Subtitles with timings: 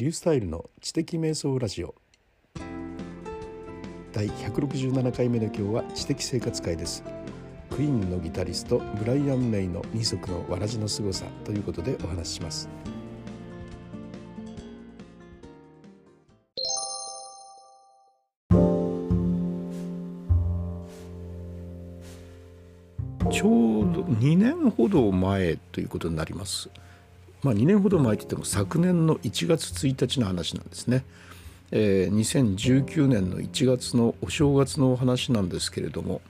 [0.00, 1.94] リュースタイルの知的瞑想ラジオ。
[4.14, 7.04] 第167回目の今日は知的生活会です。
[7.68, 12.70] クイーンのギタリストブライアン・メイの二足のわらじの凄さということでお話しします。
[23.30, 26.70] ちょうど2年ほど前ということになります。
[27.42, 31.04] まあ、2年ほど前といっても昨年の1月1日の話なんですね。
[31.72, 36.20] えー、2019年の1月のお正月のお話なんですけれども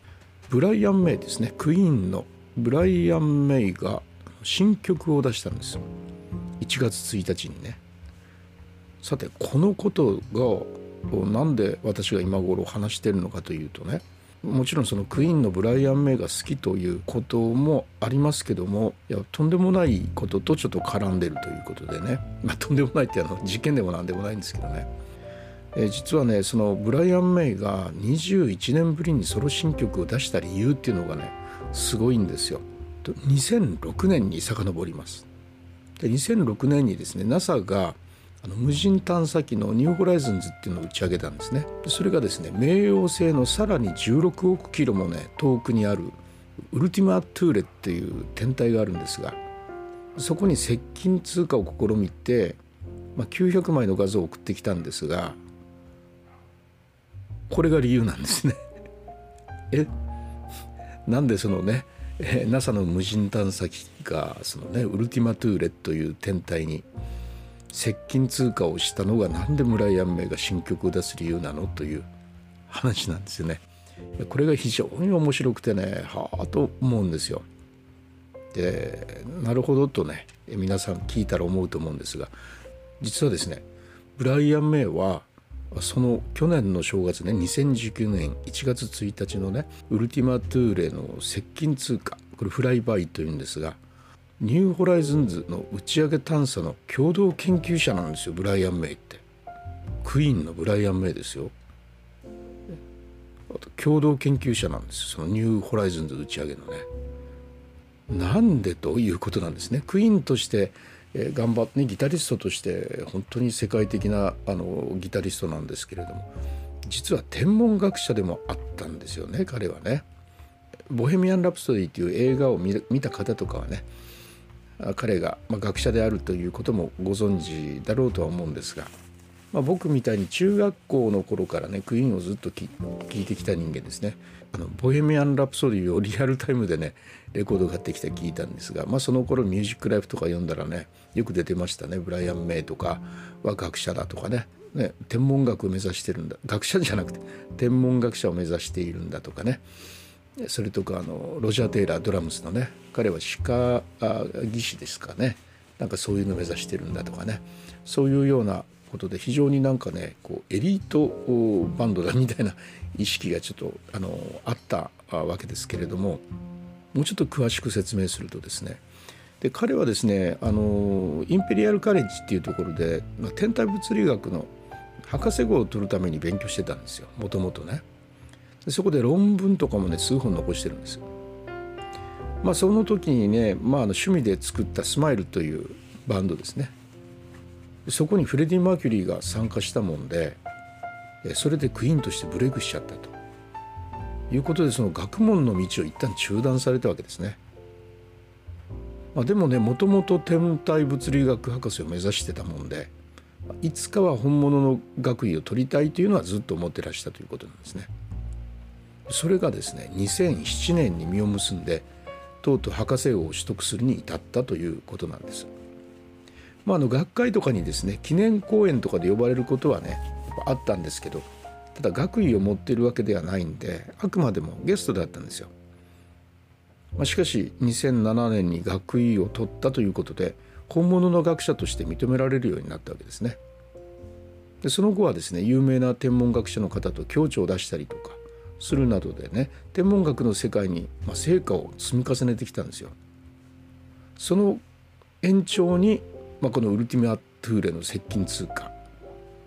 [0.51, 1.53] ブライアン・メイですね。
[1.57, 2.25] クイーンの
[2.57, 4.03] ブライアン・メイが
[4.43, 5.81] 新曲を出したんですよ。
[6.61, 7.79] 1月1日にね。
[9.03, 14.03] さてこのことがなんで私が今頃話してるのかというとね
[14.43, 24.87] もちろんそのクイーンのブライアン・メイが好きということもありますけどもいやとんでもないこととちょっと絡んでるということでね、 まあ、とんでもないってあの事件でも何でもないんですけどね、
[25.77, 31.31] え、実はねそのブライアン・メイが21年ぶりにソロ新曲を出した理由っていうのがね
[31.73, 32.61] すごいんですよ。
[33.05, 35.27] 2006年に遡ります。
[36.01, 37.95] で2006年にですね NASA が
[38.43, 41.67] あの無人探査機のニューホライズンズっていうのを打ち上げたんですね。
[41.87, 46.05] それがですね冥王星のさらに16億キロもね遠くにある
[46.73, 49.35] ウルティマ・トゥーレっていう天体があるんですが
[50.17, 52.57] そこに接近通過を試みて、
[53.17, 55.35] まあ、900枚の画像を送ってきたんですが
[57.49, 58.55] これが理由なんですね。
[59.73, 59.87] え
[61.07, 61.85] なんでそのね
[62.47, 66.85] NASA の無人探査機がそのねウルティマ・トゥーレという天体に
[67.73, 72.03] 接近通過をしたのがなんで村井安明が新曲を出す理由なのという
[72.69, 73.61] 話なんですよね。
[74.29, 77.43] これが非常に面白くてねはあと思うんですよ。
[78.55, 82.29] でなるほどとね皆さん聞いたら思うと思うんですが
[83.01, 83.63] 実はですね
[84.19, 85.23] ブライアン・メイは
[85.81, 93.75] その去年の正月ね2019年1月1日のねウルティマ・トゥーレの接近通過これフライバイというんですが
[94.41, 99.21] ニューホライズンズの打ち上げ探査の共同研究者なんですよブライアン・メイって。
[100.03, 101.51] クイーンのブライアン・メイですよ。
[103.51, 106.79] あと共同研究者なんですそのニューホライズンズ打ち上げのね。
[108.09, 109.83] なんでということなんですね。
[109.87, 110.73] クイーンとして
[111.15, 116.33] 頑張って、ね、ギタリストとして本当に世界的なあのギタリストなんですけれども
[116.89, 120.03] 実は天文学者でもあったんですよね彼はね。
[120.91, 123.85] ボヘミアン・ラプソディという映画を見た方とかはね
[124.97, 128.85] 彼が、ま学者であるということもご存知だろうとは思うんですが、
[129.53, 132.67] まあ、僕みたいに中学校の頃からねクイーンをずっと聴
[133.15, 134.17] いてきた人間ですね。
[134.53, 136.95] あのボヘミアン・ラプソディをリアルタイムでね
[137.33, 141.99] レコード買ってきて聞いたんですが、まあ、その頃ミュージックライフとか読んだらねよく出てましたね。
[141.99, 143.01] ブライアン・メイとか
[143.43, 144.47] は学者だとかね。
[144.75, 147.21] ね天文学を目指してるんだ学者じゃなくて
[147.57, 149.61] 天文学者を目指しているんだとかね。
[150.49, 153.83] それとかあのロジャー・テイラードラムスのね彼は歯科
[154.45, 155.37] 技師ですかね。
[155.79, 157.41] なんかそういうのを目指してるんだとかね。
[157.85, 161.09] そういうようなことで非常になんかねこうエリート
[161.79, 162.55] バンドだみたいな
[162.99, 166.21] 意識がちょっとあのあったわけですけれども
[166.93, 168.79] もうちょっと詳しく説明するとですね。
[169.41, 174.45] で彼はですねあのインペリアルカレッジっていうところで、まあ、天体物理学の
[175.07, 177.09] 博士号を取るために勉強してたんですよ。
[177.17, 177.83] もともとね。
[178.69, 181.03] そこで論文とかもね数本残してるんですよ。
[182.43, 185.71] まあその時にね、まあ、あの趣味で作ったスマイルという
[186.07, 186.71] バンドですね
[187.89, 190.37] そこにフレディ・マーキュリーが参加したもんで
[191.35, 193.11] それでクイーンとしてブレイクしちゃったと
[194.33, 197.37] いうことでその学問の道を一旦中断されたわけですね。
[199.15, 202.89] まあ、でもねもともと天体物理学博士を目指してたもんで
[203.61, 207.89] いつかは本物の学位を取りたいというのはずっと思ってらしたということなんですね。
[209.11, 211.83] それがですね2007年に実を結んで
[212.43, 215.47] とうとう博士号を取得するに至ったということなんです。
[216.65, 219.99] まあ、あの学会とかにですね記念講演とかで呼ばれることはね
[220.47, 221.23] あったんですけど
[221.75, 225.49] ただ学位を持っているわけではないんであくまでもゲストだったんですよ。
[226.97, 230.35] まあ、しかし2007年に学位を取ったということで
[230.69, 233.37] 本物の学者として認められるようになったわけですね。
[234.63, 238.11] でその後はですね有名な天文学者の方と共著を出したりとか
[238.61, 242.91] するなどでね天文学の世界に、成果を積み重ねてきたんですよ。
[244.17, 244.61] その
[245.23, 246.01] 延長に、
[246.41, 248.71] まあ、このウルティマ・トゥーレの接近通過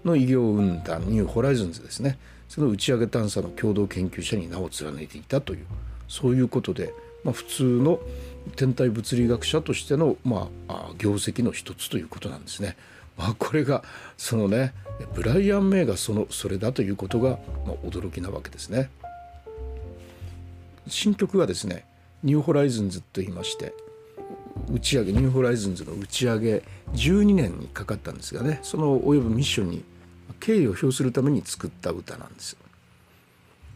[0.04, 2.18] の偉業を生んだニューホライズンズですね
[2.50, 5.66] その打ち上げ探査の共同研究者に名を連ねていたという
[6.08, 6.94] そういうことで、
[7.24, 8.00] まあ、普通の
[8.56, 12.76] 天体物理学者としての、まあ、業績の一つということなんですね。
[13.18, 13.84] まあ、これが
[14.18, 14.74] そのね
[15.14, 18.90] ブライアン・メイがそのそれだということが、まあ、驚きなわけですね。
[20.88, 21.86] 新曲はですね
[22.24, 23.74] 「ニューホライズンズ」と言いまして
[24.72, 26.64] 打ち上げニューホライズンズの打ち上げ
[26.94, 29.84] 12年にかかったんですがねその及ぶミッションに
[30.40, 32.58] 敬意を表するために作った歌なんです。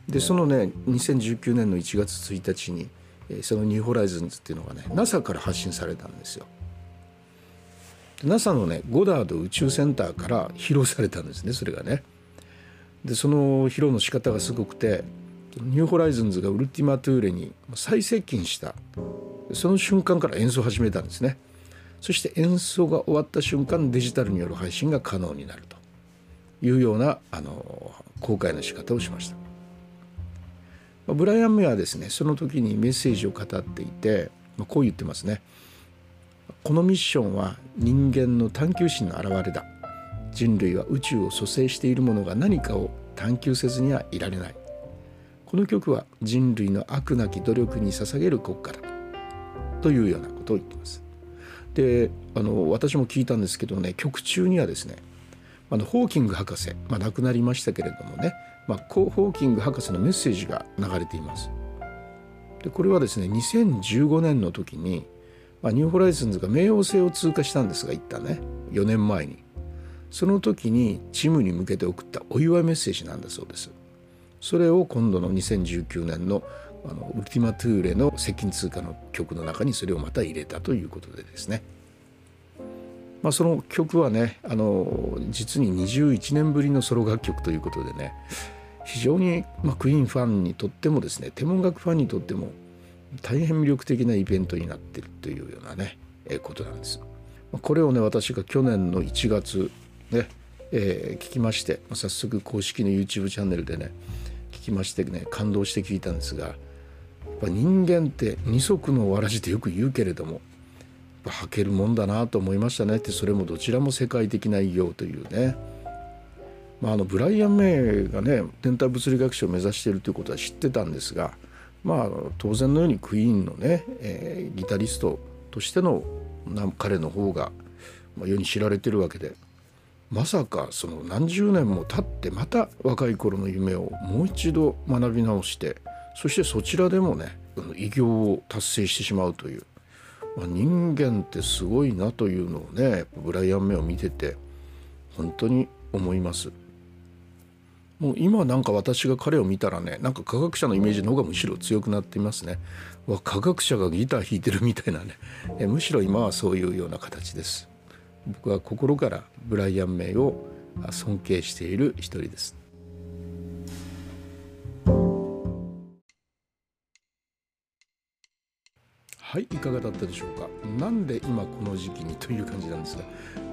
[0.10, 2.90] でそのね2019年の1月1日に
[3.42, 6.46] そのニューホライズンズっていうのがね NASA から発信されたんですよ。
[8.24, 12.04] NASA のねゴダード宇宙センターから披露されたんですねそれがね。
[13.06, 15.04] でその披露の仕方がすごくて
[15.62, 18.76] ニューホライズンズがウルティマトゥーレに最接近した
[19.54, 21.38] その瞬間から演奏を始めたんですね。
[22.02, 25.78] そして演奏が終わった瞬間デジタルによる配信が可能になると
[26.62, 31.14] いうようなあの公開の仕方をしました。
[31.14, 34.30] ブライアン・メアはですねその時にメッセージを語っていて
[34.68, 35.42] こう言ってますね。
[36.64, 39.66] このミッションは人間の探求心の表れだ。
[40.32, 44.56] 人類は宇宙を蘇生しているものが何かを探求せずにはいられない。
[45.46, 48.80] この曲は人類の悪なき努力に捧げる国家だ。
[49.82, 51.04] というようなことを言ってます。
[51.74, 54.96] であの私も聞いたんですけどね曲中にはですね
[55.70, 58.34] あのホーキング博士、まあ、亡くなりましたけれどもね
[58.68, 61.50] まあ、ホーキング博士のメッセージが流れています。
[62.64, 65.06] でこれはですね2015年の時に、
[65.68, 68.40] まあ、ニューホライズンズが冥王星を通過したんですが一旦ね
[68.72, 69.44] 4年前に
[70.12, 73.70] その時にチームに向けて送ったお祝いメッセージなんだそうです。
[74.40, 76.42] それを今度の2019年の
[76.86, 81.62] あのウルティマトゥーレの接近通過の曲の中にそれをまた入れたということでですね。
[83.22, 88.14] まあ、その曲はねあの実に21年ぶりのソロ楽曲ということでね
[88.86, 92.52] 非常に、まあ、クイーンファンにとってもですね天文学ファンにとっても
[93.22, 97.00] 大変魅力的なイベントになってるというようなね、えことなんです。
[97.62, 99.72] これをね私が去年の1月
[100.12, 100.28] ね、
[100.72, 103.92] えー、聞きまして早速公式の YouTube チャンネルでね
[104.52, 106.56] 聞きましてね感動して聞いたんですがやっ
[107.42, 110.42] ぱ人間って二足のわらじってよく言うけれども
[111.26, 115.56] 履けるもんだなと思いましたねってそれもどちらも世界的な偉業というね。
[116.80, 121.34] まあ、あのブライアン・メイがね天体物理学者を目指しているということは知ってたんですが、
[121.84, 125.20] まあ、当然のようにクイーンのね、えー、ギタリスト
[125.52, 126.04] としての
[126.78, 127.52] 彼の方が
[128.18, 129.34] 世に知られてるわけで
[130.10, 135.78] まさかその何十年も経ってまた若い頃の夢をもう一度学び直して
[136.16, 137.38] そしてそちらでもね
[137.76, 139.64] 偉業を達成してしまうという、
[140.38, 144.38] まあ、人間ってすごいなというのをねブライアン・メイを見てて
[145.18, 146.52] 本当に思います。
[148.00, 152.60] もう今なんか私が彼を見たらねなんか科学者のイメージの方がむしろ強くなっていますね。
[153.08, 155.18] わ科学者がギター弾いてるみたいなね。
[155.60, 157.68] えむしろ今はそういうような形です。
[158.28, 160.46] 僕は心からブライアン・メイを
[160.92, 162.56] 尊敬している一人です。
[169.20, 170.48] はいいかがだったでしょうか。
[170.78, 173.04] なんで今この時期にという感じなんですが。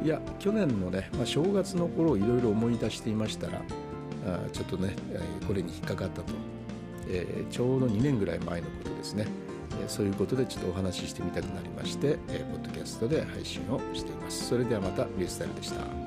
[0.05, 3.63] いや去年のね、まあ、正月の頃をいろいろ思い出していましたら
[4.27, 4.95] あちょっとね
[5.47, 6.33] これに引っかかったと、
[7.09, 9.27] えー、ちょうど2年ぐらい前のことですね、
[9.83, 14.49] え、そういうことでちょっとお話ししてみたくなりまして、えー、ポッドキャストで配信をしています。
[14.49, 16.04] それではまたビュースタイルでした。